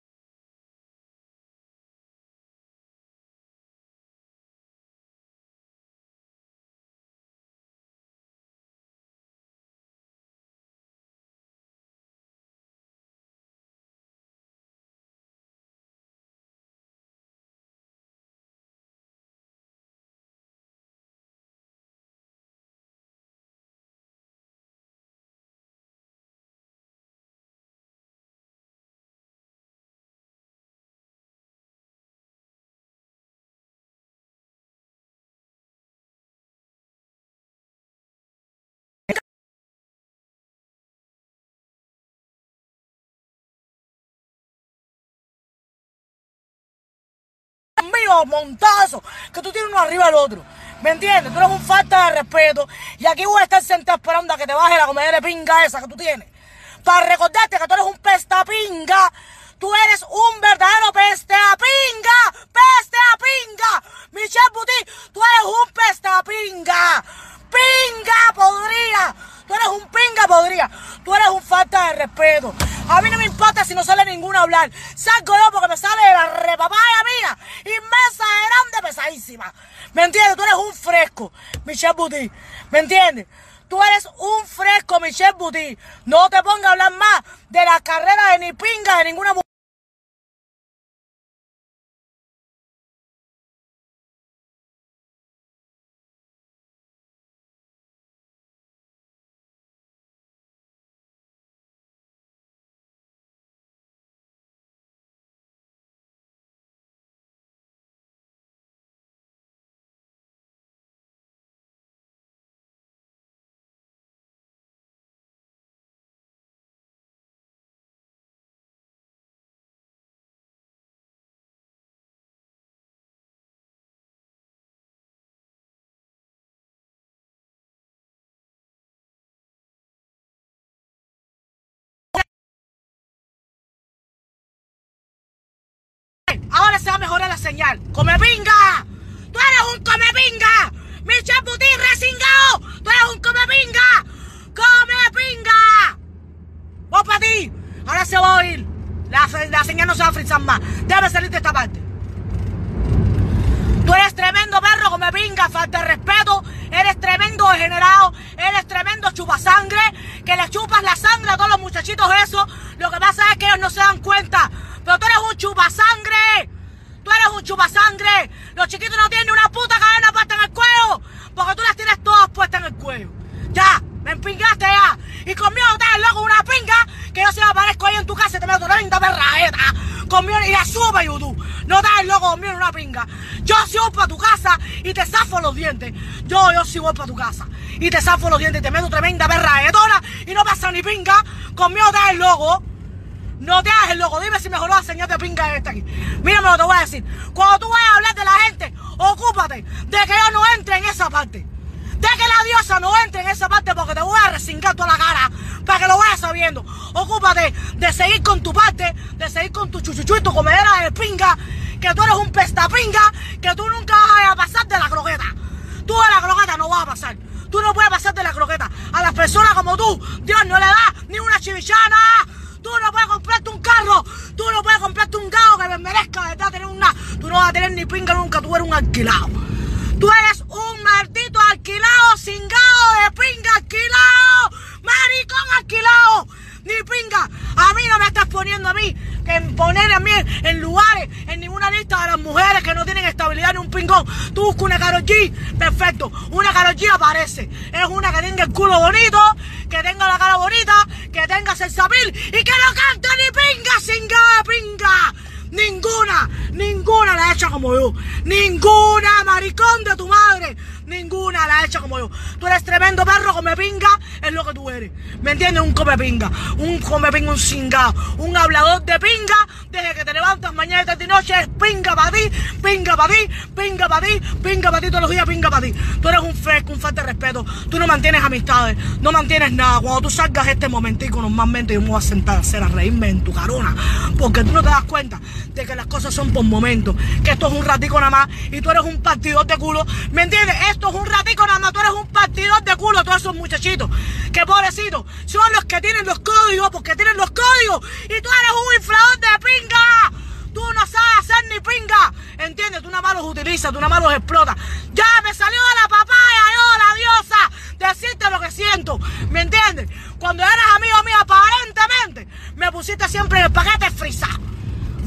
Mío, 47.84 48.24
montazo, 48.26 49.02
que 49.32 49.40
tú 49.40 49.52
tienes 49.52 49.70
uno 49.70 49.80
arriba 49.80 50.06
del 50.06 50.14
otro. 50.14 50.44
¿Me 50.82 50.90
entiendes? 50.90 51.32
Tú 51.32 51.38
eres 51.38 51.50
un 51.50 51.60
falta 51.60 52.10
de 52.10 52.20
respeto. 52.20 52.68
Y 52.98 53.06
aquí 53.06 53.24
voy 53.24 53.40
a 53.40 53.44
estar 53.44 53.62
sentado 53.62 53.96
esperando 53.96 54.34
a 54.34 54.36
que 54.36 54.46
te 54.46 54.52
baje 54.52 54.76
la 54.76 54.86
comedia 54.86 55.12
de 55.12 55.22
pinga 55.22 55.64
esa 55.64 55.80
que 55.80 55.88
tú 55.88 55.96
tienes. 55.96 56.28
Para 56.84 57.06
recordarte 57.06 57.58
que 57.58 57.66
tú 57.66 57.74
eres 57.74 57.86
un 57.86 57.98
pestapinga. 57.98 59.12
Tú 59.58 59.72
eres 59.86 60.02
un 60.02 60.40
verdadero 60.42 60.92
peste 60.92 61.32
a 61.32 61.56
pinga. 61.56 62.44
Peste 62.52 62.98
a 62.98 63.16
pinga. 63.16 63.82
Michelle 64.10 64.50
Buti, 64.52 65.10
tú 65.12 65.20
eres 65.22 65.44
un 65.46 65.72
pestapinga. 65.72 67.04
Pinga 67.50 68.34
podría. 68.34 69.14
Tú 69.46 69.54
eres 69.54 69.68
un 69.68 69.88
pinga 69.88 70.26
podría. 70.28 70.70
Tú 71.02 71.14
eres 71.14 71.28
un 71.28 71.42
falta 71.42 71.86
de 71.88 71.92
respeto. 71.94 72.54
A 72.88 73.00
mí 73.00 73.08
no 73.08 73.16
me 73.16 73.24
importa 73.24 73.64
si 73.64 73.74
no 73.74 73.82
sale 73.82 74.04
ninguno 74.04 74.38
a 74.38 74.42
hablar. 74.42 74.70
Salgo 74.94 75.34
yo 75.34 75.50
porque 75.50 75.68
me 75.68 75.76
sale 75.78 76.02
de 76.06 76.12
la 76.12 76.26
repapaya 76.26 77.02
mía. 77.04 77.38
Inmensa, 77.60 78.24
grande, 78.46 78.88
pesadísima. 78.88 79.54
¿Me 79.94 80.04
entiendes? 80.04 80.36
Tú 80.36 80.42
eres 80.42 80.54
un 80.56 80.74
fresco, 80.74 81.32
Michelle 81.64 81.94
Buti. 81.94 82.30
¿Me 82.70 82.80
entiendes? 82.80 83.26
Tú 83.68 83.82
eres 83.82 84.08
un 84.18 84.46
fresco, 84.46 85.00
Michelle 85.00 85.32
Buti. 85.38 85.78
No 86.04 86.28
te 86.28 86.42
pongas 86.42 86.66
a 86.66 86.70
hablar 86.72 86.92
más 86.92 87.22
de 87.48 87.64
la 87.64 87.80
carrera 87.80 88.32
de 88.32 88.38
ni 88.40 88.52
pinga 88.52 88.98
de 88.98 89.04
ninguna 89.04 89.30
mujer. 89.30 89.43
Señal. 137.44 137.78
¡Come 137.92 138.18
pinga! 138.18 138.86
¡Tú 139.30 139.38
eres 139.38 139.76
un 139.76 139.84
come 139.84 140.06
pinga! 140.14 140.72
¡Michelle 141.04 141.42
Buti 141.44 141.66
resingao! 141.90 142.58
¡Tú 142.82 142.88
eres 142.88 143.04
un 143.12 143.20
come 143.20 143.40
pinga! 143.46 143.90
¡Come 144.56 145.00
pinga! 145.12 145.98
¡Vos 146.88 147.02
para 147.02 147.20
ti! 147.20 147.52
Ahora 147.86 148.06
se 148.06 148.16
va 148.16 148.36
a 148.36 148.38
oír. 148.38 148.66
La, 149.10 149.28
la 149.50 149.62
señal 149.62 149.86
no 149.86 149.94
se 149.94 150.02
va 150.02 150.08
a 150.08 150.12
frizar 150.12 150.40
más. 150.40 150.58
Debe 150.86 151.10
salir 151.10 151.28
de 151.28 151.36
esta 151.36 151.52
parte. 151.52 151.82
Tú 153.84 153.92
eres 153.92 154.14
tremendo 154.14 154.58
perro, 154.62 154.88
come 154.88 155.12
pinga, 155.12 155.50
falta 155.50 155.82
de 155.82 155.84
respeto. 155.84 156.42
Eres 156.70 156.98
tremendo 156.98 157.46
degenerado. 157.50 158.14
Eres 158.38 158.66
tremendo 158.66 159.10
chupasangre. 159.10 159.82
Que 160.24 160.34
le 160.34 160.48
chupas 160.48 160.82
la 160.82 160.96
sangre 160.96 161.32
a 161.32 161.36
todos 161.36 161.50
los 161.50 161.60
muchachitos 161.60 162.08
eso. 162.24 162.46
Lo 162.78 162.90
que 162.90 162.98
pasa 162.98 163.22
es 163.32 163.36
que 163.36 163.44
ellos 163.44 163.60
no 163.60 163.68
se 163.68 163.80
dan 163.80 163.98
cuenta. 163.98 164.50
Pero 164.82 164.98
tú 164.98 165.04
eres 165.04 165.18
un 165.30 165.36
chupasangre. 165.36 166.53
Tú 167.04 167.10
eres 167.10 167.26
un 167.36 167.42
chupasangre. 167.42 168.30
Los 168.54 168.66
chiquitos 168.68 168.96
no 168.96 169.08
tienen 169.10 169.30
una 169.30 169.48
puta 169.50 169.78
cadena 169.78 170.10
puesta 170.12 170.34
en 170.34 170.40
el 170.40 170.50
cuello. 170.50 171.00
Porque 171.34 171.54
tú 171.54 171.62
las 171.62 171.76
tienes 171.76 172.02
todas 172.02 172.28
puestas 172.30 172.60
en 172.62 172.66
el 172.68 172.74
cuello. 172.74 173.10
Ya, 173.52 173.82
me 174.02 174.12
empingaste 174.12 174.64
ya. 174.64 174.98
Y 175.26 175.34
conmigo 175.34 175.66
hagas 175.66 176.10
loco 176.10 176.22
una 176.22 176.42
pinga. 176.42 176.86
Que 177.12 177.22
yo 177.22 177.30
si 177.30 177.40
me 177.40 177.46
aparezco 177.46 177.86
ahí 177.86 177.96
en 177.96 178.06
tu 178.06 178.14
casa 178.14 178.38
y 178.38 178.40
te 178.40 178.46
meto 178.46 178.66
30 178.66 178.98
perraeta. 178.98 179.74
Conmigo 180.08 180.38
y 180.46 180.50
la 180.50 180.64
subo 180.64 180.96
a 180.96 181.04
YouTube. 181.04 181.44
No 181.66 181.78
hagas 181.78 182.06
loco 182.06 182.30
conmigo 182.30 182.54
una 182.54 182.72
pinga. 182.72 183.06
Yo 183.42 183.54
sí 183.68 183.76
voy 183.78 183.90
para 183.90 184.08
tu 184.08 184.16
casa 184.16 184.58
y 184.82 184.94
te 184.94 185.04
zafo 185.04 185.40
los 185.40 185.54
dientes. 185.54 185.92
Yo, 186.24 186.52
yo 186.52 186.64
sí 186.64 186.78
voy 186.78 186.94
para 186.94 187.06
tu 187.06 187.14
casa. 187.14 187.46
Y 187.78 187.90
te 187.90 188.00
zafo 188.00 188.30
los 188.30 188.38
dientes 188.38 188.60
y 188.60 188.62
te 188.62 188.70
meto 188.70 188.88
tremenda 188.88 189.28
perraetona. 189.28 190.02
Y 190.26 190.32
no 190.32 190.42
pasa 190.42 190.72
ni 190.72 190.82
pinga. 190.82 191.22
Conmigo 191.54 191.86
hagas 191.86 192.16
loco. 192.16 192.62
No 193.40 193.62
te 193.62 193.70
hagas 193.70 193.90
el 193.90 193.98
loco, 193.98 194.20
dime 194.20 194.38
si 194.38 194.48
mejoró 194.48 194.74
la 194.74 194.82
señal 194.82 195.08
de 195.08 195.18
pinga 195.18 195.56
esta 195.56 195.70
aquí. 195.70 195.82
Mírame 196.22 196.46
lo 196.46 196.52
que 196.52 196.58
te 196.58 196.64
voy 196.64 196.76
a 196.76 196.80
decir. 196.80 197.04
Cuando 197.34 197.58
tú 197.58 197.68
vayas 197.68 197.88
a 197.88 197.96
hablar 197.96 198.14
de 198.14 198.24
la 198.24 198.32
gente, 198.46 198.74
ocúpate 198.98 199.54
de 199.62 199.98
que 199.98 200.12
yo 200.12 200.30
no 200.32 200.42
entre 200.56 200.78
en 200.78 200.84
esa 200.84 201.10
parte. 201.10 201.38
De 201.38 202.08
que 202.08 202.28
la 202.28 202.44
diosa 202.44 202.80
no 202.80 202.92
entre 203.04 203.22
en 203.22 203.28
esa 203.28 203.48
parte 203.48 203.74
porque 203.74 203.94
te 203.94 204.02
voy 204.02 204.18
a 204.24 204.30
resingar 204.30 204.74
toda 204.74 204.88
la 204.88 204.98
cara 204.98 205.30
para 205.64 205.78
que 205.78 205.88
lo 205.88 205.98
vayas 205.98 206.20
sabiendo. 206.20 206.64
Ocúpate 206.94 207.52
de 207.76 207.92
seguir 207.92 208.22
con 208.22 208.42
tu 208.42 208.52
parte, 208.52 208.94
de 209.16 209.30
seguir 209.30 209.52
con 209.52 209.70
tu 209.70 209.80
chuchuchu 209.80 210.16
y 210.16 210.20
tu 210.20 210.32
comedera 210.32 210.82
de 210.82 210.92
pinga, 210.92 211.36
que 211.80 211.94
tú 211.94 212.02
eres 212.02 212.16
un 212.16 212.30
pestapinga, 212.30 213.12
que 213.40 213.54
tú 213.54 213.68
nunca 213.68 213.94
vas 213.94 214.32
a 214.32 214.36
pasar 214.36 214.66
de 214.66 214.78
la 214.78 214.88
croqueta. 214.88 215.24
Tú 215.86 215.94
de 215.94 216.14
la 216.14 216.20
croqueta 216.22 216.56
no 216.56 216.68
vas 216.68 216.82
a 216.82 216.86
pasar. 216.86 217.16
Tú 217.50 217.60
no 217.60 217.72
puedes 217.72 217.90
pasar 217.90 218.14
de 218.14 218.22
la 218.22 218.32
croqueta. 218.32 218.70
A 218.92 219.02
las 219.02 219.12
personas 219.12 219.54
como 219.54 219.76
tú, 219.76 220.00
Dios 220.22 220.44
no 220.46 220.58
le 220.58 220.66
da 220.66 220.94
ni 221.08 221.18
una 221.18 221.38
chivichana. 221.40 221.96
Tú 222.64 222.70
no 222.82 222.90
puedes 222.92 223.08
comprarte 223.08 223.50
un 223.50 223.60
carro. 223.60 224.02
Tú 224.34 224.44
no 224.50 224.62
puedes 224.62 224.80
comprarte 224.80 225.16
un 225.18 225.28
gato 225.28 225.58
que 225.58 225.68
me 225.68 225.78
merezca 225.78 226.34
de 226.34 226.36
tener 226.36 226.66
una. 226.66 226.94
Tú 227.20 227.28
no 227.28 227.34
vas 227.34 227.50
a 227.50 227.52
tener 227.52 227.72
ni 227.72 227.84
pinga 227.84 228.14
nunca. 228.14 228.40
Tú 228.40 228.56
eres 228.56 228.66
un 228.66 228.72
alquilado. 228.72 229.28
Tú 230.00 230.10
eres 230.10 230.40
un 230.48 230.82
maldito 230.82 231.38
alquilado, 231.52 232.16
cingado 232.16 232.84
de 233.04 233.10
pinga 233.10 233.54
alquilado. 233.56 234.50
Maricón 234.82 235.46
alquilado. 235.58 236.26
Ni 236.64 236.72
pinga. 236.88 237.28
A 237.56 237.74
mí 237.74 237.82
no 237.86 237.98
me 237.98 238.06
estás 238.06 238.26
poniendo 238.26 238.70
a 238.70 238.74
mí 238.74 238.96
que 239.24 239.40
poner 239.56 239.92
a 239.92 240.00
mí 240.00 240.10
en 240.42 240.60
lugares, 240.60 241.08
en 241.28 241.40
ninguna 241.40 241.70
lista 241.70 242.00
de 242.02 242.10
las 242.12 242.18
mujeres 242.18 242.62
que 242.62 242.74
no 242.74 242.84
tienen 242.84 243.04
estabilidad 243.04 243.53
pingón. 243.74 244.06
Tú 244.32 244.44
buscas 244.44 244.62
una 244.62 244.78
Karol 244.78 245.04
G, 245.04 245.32
perfecto. 245.58 246.10
Una 246.30 246.52
Karol 246.52 246.76
G 246.76 246.88
aparece. 246.92 247.50
Es 247.72 247.86
una 247.88 248.12
que 248.12 248.22
tenga 248.22 248.44
el 248.44 248.52
culo 248.52 248.78
bonito, 248.78 249.18
que 249.68 249.82
tenga 249.82 250.08
la 250.08 250.18
cara 250.18 250.36
bonita, 250.36 250.86
que 251.12 251.26
tenga 251.26 251.54
sensapil 251.56 252.08
y 252.08 252.44
que 252.44 252.52
no 252.52 252.74
cante 252.74 253.08
ni 253.18 253.30
pinga, 253.30 253.80
cingada 253.80 254.38
de 254.38 254.44
pinga. 254.44 255.14
Ninguna, 255.50 256.28
ninguna 256.52 257.14
la 257.14 257.32
hecha 257.32 257.48
como 257.48 257.74
yo. 257.74 257.92
Ninguna, 258.24 259.24
maricón 259.24 259.84
de 259.84 259.96
tu 259.96 260.08
madre. 260.08 260.56
Ninguna 260.86 261.46
la 261.46 261.60
ha 261.60 261.64
hecho 261.64 261.80
como 261.80 261.98
yo. 261.98 262.10
Tú 262.38 262.46
eres 262.46 262.64
tremendo 262.64 263.04
perro, 263.04 263.32
come 263.34 263.56
pinga, 263.56 263.88
es 264.22 264.32
lo 264.32 264.44
que 264.44 264.54
tú 264.54 264.70
eres. 264.70 264.90
¿Me 265.22 265.32
entiendes? 265.32 265.62
Un 265.62 265.72
come 265.72 265.96
pinga, 265.96 266.30
un 266.58 266.78
come 266.78 267.10
pinga, 267.10 267.32
un 267.32 267.38
cingado, 267.38 267.94
un 268.18 268.36
hablador 268.36 268.84
de 268.84 268.98
pinga, 268.98 269.48
desde 269.70 269.94
que 269.94 270.04
te 270.04 270.12
levantas 270.12 270.54
mañana 270.54 270.82
y 270.82 270.86
tarde 270.86 271.04
y 271.04 271.06
noche 271.08 271.34
es 271.40 271.48
pinga 271.48 271.94
para 271.94 272.10
ti, 272.12 272.30
pinga 272.62 272.96
para 272.96 273.12
ti, 273.12 273.30
pinga 273.54 273.88
para 273.88 274.06
ti, 274.06 274.20
pinga 274.42 274.70
para 274.70 274.80
ti 274.80 274.88
todos 274.88 275.02
los 275.02 275.10
días, 275.10 275.26
pinga 275.26 275.50
para 275.50 275.66
ti. 275.66 275.74
Tú 276.00 276.08
eres 276.08 276.20
un 276.20 276.34
fresco, 276.34 276.72
un 276.72 276.80
falta 276.80 277.02
de 277.02 277.08
respeto, 277.08 277.44
tú 277.70 277.78
no 277.78 277.86
mantienes 277.86 278.22
amistades, 278.22 278.76
no 279.00 279.12
mantienes 279.12 279.52
nada. 279.52 279.80
Cuando 279.80 280.02
tú 280.02 280.10
salgas 280.10 280.46
este 280.48 280.68
momentico, 280.68 281.20
normalmente 281.20 281.74
yo 281.74 281.80
me 281.80 281.88
voy 281.88 281.98
a 281.98 282.00
sentar 282.00 282.36
a 282.36 282.40
hacer 282.40 282.62
a 282.62 282.68
reírme 282.68 283.08
en 283.08 283.22
tu 283.22 283.32
carona, 283.32 283.74
porque 284.18 284.44
tú 284.44 284.52
no 284.52 284.62
te 284.62 284.68
das 284.68 284.84
cuenta 284.84 285.20
de 285.54 285.64
que 285.64 285.74
las 285.74 285.86
cosas 285.86 286.14
son 286.14 286.32
por 286.32 286.44
momentos, 286.44 286.96
que 287.22 287.32
esto 287.32 287.48
es 287.48 287.52
un 287.52 287.64
ratico 287.64 287.98
nada 287.98 288.10
más 288.10 288.28
y 288.50 288.60
tú 288.60 288.70
eres 288.70 288.82
un 288.82 289.00
partidor 289.02 289.46
de 289.46 289.56
culo. 289.56 289.86
¿Me 290.12 290.22
entiendes? 290.22 290.56
Esto 290.74 290.88
es 290.88 290.94
un 290.96 291.06
ratico 291.06 291.46
nada 291.46 291.60
más, 291.60 291.72
tú 291.72 291.78
eres 291.78 291.92
un 291.92 292.08
partidor 292.08 292.64
de 292.64 292.74
culo, 292.74 293.04
todos 293.04 293.18
esos 293.18 293.34
muchachitos, 293.36 293.88
que 294.32 294.44
pobrecitos, 294.44 295.04
son 295.24 295.52
los 295.52 295.64
que 295.66 295.80
tienen 295.80 296.04
los 296.04 296.18
códigos, 296.18 296.68
porque 296.70 296.96
tienen 296.96 297.16
los 297.16 297.30
códigos 297.30 297.88
y 298.06 298.20
tú 298.20 298.28
eres 298.28 298.50
un 298.50 298.74
inflador 298.80 299.20
de 299.20 299.28
pinga. 299.38 300.12
Tú 300.52 300.60
no 300.72 300.80
sabes 300.80 301.18
hacer 301.20 301.44
ni 301.48 301.60
pinga. 301.60 302.12
¿Entiendes? 302.38 302.82
Tú 302.82 302.88
nada 302.88 303.02
más 303.02 303.14
los 303.14 303.24
utilizas, 303.24 303.72
tú 303.72 303.80
nada 303.80 303.88
más 303.88 304.02
los 304.02 304.14
explotas. 304.14 304.56
Ya 304.92 305.04
me 305.22 305.32
salió 305.32 305.60
de 305.60 305.82
la 305.82 305.88
papaya, 305.88 306.42
yo, 306.56 306.78
la 306.78 306.94
diosa, 306.96 307.94
decirte 307.94 308.30
lo 308.30 308.40
que 308.40 308.50
siento. 308.50 308.98
¿Me 309.30 309.42
entiendes? 309.42 309.88
Cuando 310.18 310.42
eras 310.42 310.56
amigo 310.74 311.02
mío, 311.04 311.16
aparentemente, 311.20 312.28
me 312.56 312.72
pusiste 312.72 313.08
siempre 313.08 313.38
en 313.38 313.46
el 313.46 313.52
paquete 313.52 313.92
frisa. 313.92 314.28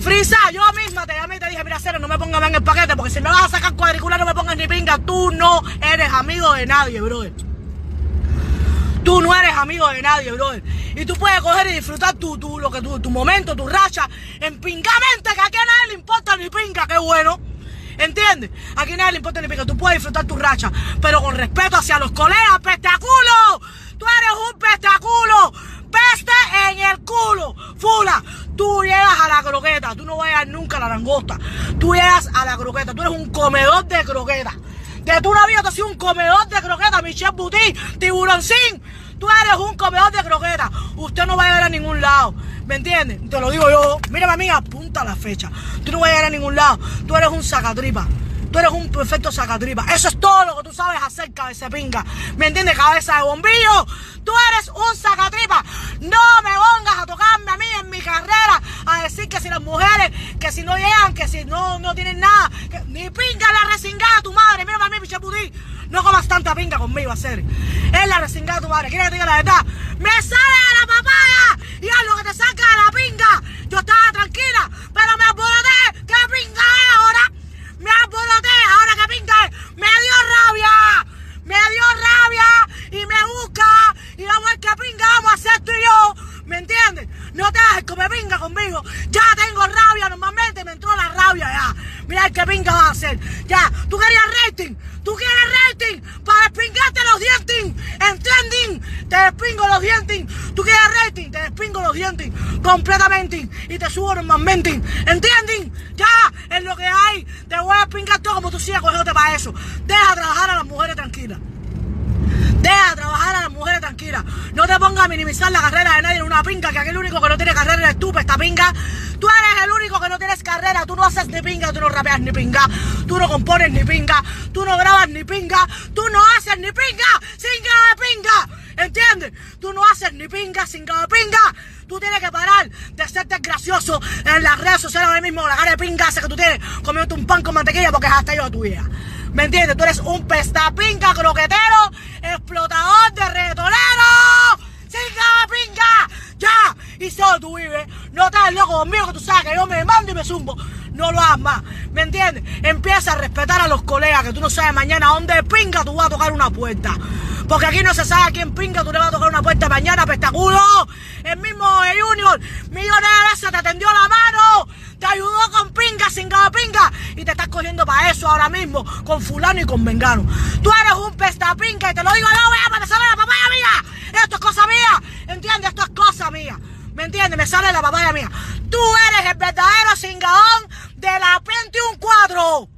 Frisa, 0.02 0.38
yo 0.54 0.62
misma 0.74 1.08
te 1.08 1.14
llamé 1.14 1.38
y 1.38 1.40
te 1.40 1.50
dije, 1.50 1.64
mira, 1.64 1.80
Cero, 1.82 1.98
no 2.00 2.08
me 2.08 2.20
pongas 2.20 2.42
en 2.44 2.56
el 2.56 2.64
paquete, 2.64 2.96
porque 2.96 3.12
si 3.12 3.20
me 3.20 3.30
vas 3.30 3.46
a 3.46 3.50
sacar 3.50 3.74
cuadricular, 3.74 4.20
no 4.20 4.26
me 4.26 4.34
ni 4.56 4.68
pinga. 4.68 4.98
Tú 5.00 5.32
no 5.32 5.62
eres 5.82 6.12
amigo 6.14 6.54
de 6.54 6.66
nadie, 6.66 7.02
brother. 7.02 7.34
Tú 9.04 9.22
no 9.22 9.34
eres 9.34 9.56
amigo 9.56 9.88
de 9.88 10.02
nadie, 10.02 10.32
brother. 10.32 10.64
Y 10.96 11.06
tú 11.06 11.16
puedes 11.16 11.40
coger 11.42 11.68
y 11.68 11.74
disfrutar 11.74 12.14
tu, 12.16 12.38
tu, 12.38 12.60
lo 12.60 12.70
que, 12.70 12.82
tu, 12.82 13.00
tu 13.00 13.10
momento, 13.10 13.56
tu 13.56 13.68
racha, 13.68 14.10
en 14.42 14.60
pingamente, 14.60 15.34
que 15.34 15.42
aquí 15.42 15.58
a 15.58 15.66
nadie 15.66 15.88
le 15.88 15.94
importa 15.94 16.36
ni 16.36 16.50
pinga, 16.50 16.86
qué 16.88 16.98
bueno. 16.98 17.40
¿Entiendes? 17.98 18.52
Aquí 18.76 18.96
nadie 18.96 19.14
le 19.14 19.18
importa 19.18 19.42
ni 19.42 19.48
pinga. 19.48 19.66
Tú 19.66 19.78
puedes 19.78 19.98
disfrutar 19.98 20.26
tu 20.26 20.36
racha, 20.36 20.72
pero 21.02 21.22
con 21.22 21.36
respeto 21.36 21.78
hacia 21.78 22.00
los 22.00 22.12
colegas, 22.12 22.60
pestaculo. 22.62 23.62
Tú 23.98 24.06
eres 24.06 24.54
un 24.54 24.60
pestaculo. 24.60 25.54
Peste 25.90 26.32
en 26.70 26.80
el 26.80 27.00
culo. 27.00 27.56
Fula, 27.78 28.24
tú 28.56 28.84
llegas 28.84 29.20
a 29.20 29.28
la 29.30 29.42
Tú 29.96 30.06
no 30.06 30.18
vayas 30.18 30.48
nunca 30.48 30.78
a 30.78 30.82
la 30.82 30.90
langosta. 30.90 31.38
Tú 31.80 31.94
llegas 31.94 32.30
a 32.34 32.46
la 32.46 32.58
croqueta. 32.58 32.94
Tú 32.94 33.02
eres 33.02 33.14
un 33.14 33.30
comedor 33.30 33.86
de 33.86 34.04
croqueta. 34.04 34.54
De 35.04 35.22
tu 35.22 35.30
vida 35.30 35.62
te 35.62 35.68
has 35.70 35.74
sido 35.74 35.88
un 35.88 35.96
comedor 35.96 36.48
de 36.50 36.62
croqueta, 36.62 37.02
Michelle 37.02 37.32
Buti, 37.32 37.58
tiburoncín. 37.98 38.82
Tú 39.18 39.28
eres 39.42 39.56
un 39.56 39.78
comedor 39.78 40.12
de 40.12 40.24
croqueta. 40.24 40.70
Usted 40.98 41.26
no 41.26 41.38
va 41.38 41.46
a 41.46 41.48
llegar 41.48 41.64
a 41.64 41.70
ningún 41.70 42.02
lado. 42.02 42.34
¿Me 42.66 42.76
entiendes? 42.76 43.30
Te 43.30 43.40
lo 43.40 43.50
digo 43.50 43.70
yo. 43.70 44.00
Mírame 44.10 44.34
a 44.34 44.38
mí, 44.38 44.50
apunta 44.50 45.06
la 45.06 45.16
fecha. 45.16 45.50
Tú 45.86 45.94
no 45.94 46.00
vas 46.00 46.10
a 46.10 46.14
llegar 46.14 46.26
a 46.26 46.30
ningún 46.30 46.56
lado. 46.56 46.78
Tú 47.08 47.16
eres 47.16 47.30
un 47.30 47.42
sacatripa. 47.42 48.06
Tú 48.58 48.62
eres 48.62 48.72
un 48.72 48.90
perfecto 48.90 49.32
sacatripa. 49.32 49.86
Eso 49.94 50.08
es 50.08 50.20
todo 50.20 50.44
lo 50.46 50.58
que 50.58 50.70
tú 50.70 50.74
sabes 50.74 51.00
hacer, 51.04 51.32
cabeza 51.32 51.70
pinga. 51.70 52.04
¿Me 52.38 52.48
entiendes? 52.48 52.76
Cabeza 52.76 53.18
de 53.18 53.22
bombillo. 53.22 53.86
Tú 54.24 54.32
eres 54.50 54.70
un 54.70 54.96
sacatripa. 54.96 55.64
No 56.02 56.18
me 56.44 56.50
pongas 56.56 56.98
a 56.98 57.06
tocarme 57.06 57.52
a 57.52 57.58
mí 57.58 57.66
en 57.80 57.90
mi 57.92 58.02
carrera 58.02 58.60
a 58.88 59.04
decir 59.04 59.30
que 59.30 59.40
si 59.40 59.50
las 59.50 59.62
mujeres, 59.62 60.12
que 60.40 60.52
si 60.52 60.64
no 60.64 60.76
llegan, 60.76 61.14
que 61.14 61.28
si 61.28 61.46
no, 61.46 61.78
no 61.78 61.94
tienen 61.94 62.20
nada, 62.20 62.50
ni 62.88 63.08
pinga 63.12 63.54
la 63.54 63.70
resingada 63.72 64.24
tu 64.24 64.34
madre. 64.34 64.66
Mira 64.66 64.84
a 64.84 64.90
mí, 64.90 65.00
piche. 65.02 65.18
No 65.92 66.04
comas 66.04 66.28
tanta 66.28 66.56
pinga 66.56 66.80
conmigo, 66.80 67.12
hacer. 67.12 67.44
Es 67.94 68.08
la 68.08 68.18
resingada 68.18 68.60
tu 68.60 68.70
madre. 68.70 68.90
¿Quieres 68.90 69.12
que 69.12 69.20
te 69.20 69.24
la 69.24 69.36
verdad? 69.36 69.66
Me 70.00 70.10
sale 70.10 70.58
de 70.68 70.80
la 70.82 70.88
papaya 70.88 71.68
y 71.80 71.88
haz 71.88 72.06
lo 72.10 72.16
que 72.16 72.24
te 72.24 72.34
saca 72.34 72.64
de 72.72 72.84
la 72.84 72.92
pinga. 72.92 73.44
Yo 73.70 73.78
estaba 73.78 74.12
tranquila, 74.14 74.72
pero 74.96 75.16
me 75.16 75.26
alboroté. 75.26 76.06
¿Qué 76.08 76.34
pinga 76.34 76.62
es 76.62 76.98
ahora? 76.98 77.32
Me 77.80 77.92
alboroté. 77.92 78.58
Ahora 78.72 78.96
que 78.96 79.14
pinga 79.14 79.34
es. 79.46 79.52
Me 79.76 79.88
dio 79.88 80.18
rabia. 80.36 81.06
Me 81.46 81.56
dio 81.56 81.84
rabia 82.08 83.00
y 83.00 83.06
me 83.06 83.26
busca. 83.34 83.96
Y 84.18 84.26
vamos 84.26 84.48
a 84.48 84.52
ver 84.52 84.60
qué 84.60 84.70
pinga 84.82 85.06
vamos 85.16 85.32
a 85.32 85.34
hacer 85.36 85.60
tú 85.62 85.72
y 85.72 85.84
yo. 85.84 86.44
¿Me 86.46 86.58
entiendes? 86.58 87.08
No 87.34 87.52
te 87.52 87.60
hagas 87.60 87.84
come 87.84 88.10
pinga 88.10 88.40
conmigo. 88.40 88.84
Ya 89.10 89.24
tengo 89.36 89.66
rabia 89.66 90.10
normalmente. 90.10 90.64
Me 90.66 90.72
entró 90.74 90.96
la 90.96 91.10
rabia 91.10 91.52
ya. 91.52 91.76
Mira 92.08 92.30
qué 92.30 92.46
pinga 92.46 92.74
va 92.74 92.88
a 92.88 92.92
hacer. 92.92 93.20
Ya, 93.46 93.72
tú 93.90 93.98
querías 93.98 94.24
rating. 94.46 94.76
Tú 95.04 95.16
quieres 95.16 95.44
rating 95.70 96.02
los 96.94 97.20
dientes. 97.20 97.84
¿Entienden? 97.94 99.10
Te 99.10 99.16
despingo 99.16 99.68
los 99.68 99.82
dientes. 99.82 100.26
Tú 100.56 100.64
quieres 100.64 100.82
rating. 101.06 101.32
Te 101.32 101.40
despingo 101.40 101.82
los 101.82 101.94
dientes 101.94 102.32
completamente. 102.64 103.48
Y 103.70 103.78
te 103.78 103.90
subo 103.90 104.16
normalmente. 104.16 104.70
¿Entienden? 105.06 105.74
Ya, 105.96 106.56
es 106.56 106.64
lo 106.64 106.76
que 106.76 106.86
hay. 106.86 107.26
Te 107.48 107.60
voy 107.60 107.76
a 107.76 107.86
despingar 107.86 108.20
todo 108.20 108.36
como 108.36 108.52
tú 108.52 108.60
sigas 108.60 108.82
cogiéndote 108.82 109.14
para 109.14 109.36
eso. 109.36 109.54
Deja 109.86 110.16
trabajar 110.16 110.50
a 110.52 110.56
las 110.56 110.66
mujeres 110.66 110.96
tranquilas. 110.96 111.40
Deja 112.62 112.96
trabajar 112.96 113.36
a 113.36 113.42
las 113.42 113.52
mujeres 113.52 113.82
tranquilas. 113.82 114.24
No 114.54 114.66
te 114.66 114.78
pongas 114.80 115.06
a 115.06 115.08
minimizar 115.08 115.52
la 115.52 115.62
carrera 115.62 115.96
de 115.96 116.02
nadie 116.02 116.18
en 116.18 116.24
una 116.24 116.44
pinga, 116.44 116.72
que 116.72 116.80
aquel 116.80 116.98
único 116.98 117.22
que 117.22 117.30
no 117.30 117.38
tiene 117.38 117.54
carrera 117.54 117.84
eres 117.84 118.00
tú, 118.00 118.12
esta 118.18 118.38
pinga. 118.38 118.74
Tú 119.20 119.28
eres 119.28 119.64
el 119.64 119.72
único 119.72 120.00
que 120.00 120.10
no 120.10 120.18
tienes 120.18 120.44
carrera. 120.44 120.86
Tú 120.86 120.96
no 120.96 121.04
haces 121.04 121.28
ni 121.28 121.42
pinga, 121.42 121.74
tú 121.74 121.80
no 121.80 121.90
rapeas 121.90 122.20
ni 122.20 122.32
pinga. 122.32 122.68
Tú 123.08 123.18
no 123.18 123.28
compones 123.28 123.72
ni 123.72 123.84
pinga. 123.84 124.24
Tú 124.54 124.64
no 124.64 124.78
grabas 124.78 125.10
ni 125.10 125.24
pinga. 125.24 125.68
Tú 125.94 126.04
no 126.10 126.20
haces 126.38 126.58
ni 126.58 126.72
pinga 126.72 127.06
sin 127.38 127.64
de 127.64 128.04
pinga. 128.04 128.86
¿Entiendes? 128.86 129.34
Tú 129.60 129.74
no 129.74 129.84
haces 129.86 130.14
ni 130.14 130.28
pinga 130.28 130.68
sin 130.68 130.86
de 130.86 130.94
pinga. 131.10 131.56
Tú 131.88 132.00
tienes 132.00 132.20
que 132.20 132.32
parar 132.32 132.70
de 132.70 133.08
serte 133.08 133.38
gracioso 133.40 134.00
en 134.26 134.44
las 134.44 134.60
redes 134.60 134.82
sociales 134.82 135.08
ahora 135.08 135.22
mismo, 135.22 135.48
la 135.48 135.56
cara 135.56 135.72
de 135.72 135.78
pinga 135.78 136.10
esa 136.10 136.22
que 136.22 136.28
tú 136.28 136.36
tienes 136.36 136.60
comiéndote 136.84 137.14
un 137.14 137.26
pan 137.26 137.42
con 137.42 137.56
mantequilla 137.56 137.92
porque 137.92 138.08
es 138.08 138.14
hasta 138.14 138.36
yo 138.36 138.52
tuya. 138.52 138.84
¿Me 139.34 139.46
entiendes? 139.46 139.78
Tú 139.78 139.84
eres 139.84 140.00
un 140.00 140.28
pestapinga 140.28 141.14
croquetero, 141.14 141.92
explotador 142.22 143.14
de 143.14 143.30
reggaetonero. 143.30 143.78
¡Singa 144.88 145.48
pinga! 145.52 146.10
¡Ya! 146.38 146.76
Y 147.00 147.12
solo 147.12 147.40
tú 147.40 147.58
vives. 147.58 147.88
No 148.14 148.26
estás 148.26 148.54
loco 148.54 148.80
conmigo 148.80 149.08
que 149.08 149.14
tú 149.14 149.20
sabes 149.20 149.44
que 149.44 149.56
yo 149.56 149.66
me 149.68 149.84
mando 149.86 150.12
y 150.12 150.16
me 150.16 150.24
zumbo. 150.24 150.56
No 150.94 151.12
lo 151.12 151.20
hagas 151.20 151.40
más. 151.40 151.64
¿Me 151.92 152.02
entiendes? 152.02 152.44
Empieza 152.64 153.14
a 153.14 153.16
respetar 153.16 153.62
a 153.62 153.68
los 153.68 153.84
colegas 153.84 154.24
que 154.24 154.34
tú 154.34 154.42
no 154.42 154.50
sabes 154.50 154.74
mañana 154.74 155.08
dónde 155.08 155.44
pinga 155.44 155.84
tú 155.84 155.94
vas 155.94 156.08
a 156.08 156.10
tocar 156.10 156.32
una 156.32 156.50
puerta. 156.50 156.98
Porque 157.48 157.66
aquí 157.66 157.82
no 157.84 157.94
se 157.94 158.04
sabe 158.04 158.24
a 158.24 158.32
quién 158.32 158.54
pinga 158.54 158.84
tú 158.84 158.92
le 158.92 159.00
vas 159.00 159.10
a 159.10 159.12
tocar 159.12 159.30
una 159.30 159.42
puerta 159.42 159.70
mañana, 159.70 160.06
pestaculo. 160.06 160.60
El 161.24 161.38
mismo 161.38 161.66
Junior, 161.66 162.40
millones 162.72 163.10
de 163.10 163.30
veces 163.30 163.52
te 163.52 163.70
tendió 163.70 163.88
la 163.88 164.08
mano. 164.08 164.68
Te 165.00 165.06
ayudó 165.06 165.52
con 165.52 165.74
pinga, 165.74 166.10
sin 166.10 166.30
pinga. 166.30 166.92
Y 167.16 167.24
te 167.24 167.32
estás 167.32 167.48
cogiendo 167.48 167.86
para 167.86 168.10
eso 168.10 168.28
ahora 168.28 168.50
mismo, 168.50 168.84
con 169.04 169.22
fulano 169.22 169.62
y 169.62 169.66
con 169.66 169.84
vengano. 169.86 170.26
Tú 170.62 170.72
eres 170.82 170.94
un 170.94 171.16
pestapinga 171.16 171.92
y 171.92 171.94
te 171.94 172.04
lo 172.04 172.12
digo 172.14 172.28
yo, 172.28 172.50
voy 172.50 172.58
a 172.66 172.80
pasar 172.80 173.00
la 173.00 173.16
papaya 173.16 173.50
mía. 173.50 174.22
Esto 174.24 174.36
es 174.36 174.42
cosa 174.42 174.66
mía. 174.68 175.02
¿Entiendes? 175.28 175.70
Esto 175.70 175.84
es 175.84 175.90
cosa 175.90 176.32
mía. 176.32 176.60
¿Me 176.94 177.04
entiendes? 177.04 177.38
Me 177.38 177.46
sale 177.46 177.72
la 177.72 177.82
papaya 177.82 178.12
mía. 178.12 178.30
Tú 178.72 178.80
eres 179.10 179.32
el 179.32 179.38
verdadero 179.38 179.96
cingaón 179.96 180.68
de 180.96 181.08
la 181.08 181.42
21-4. 182.00 182.70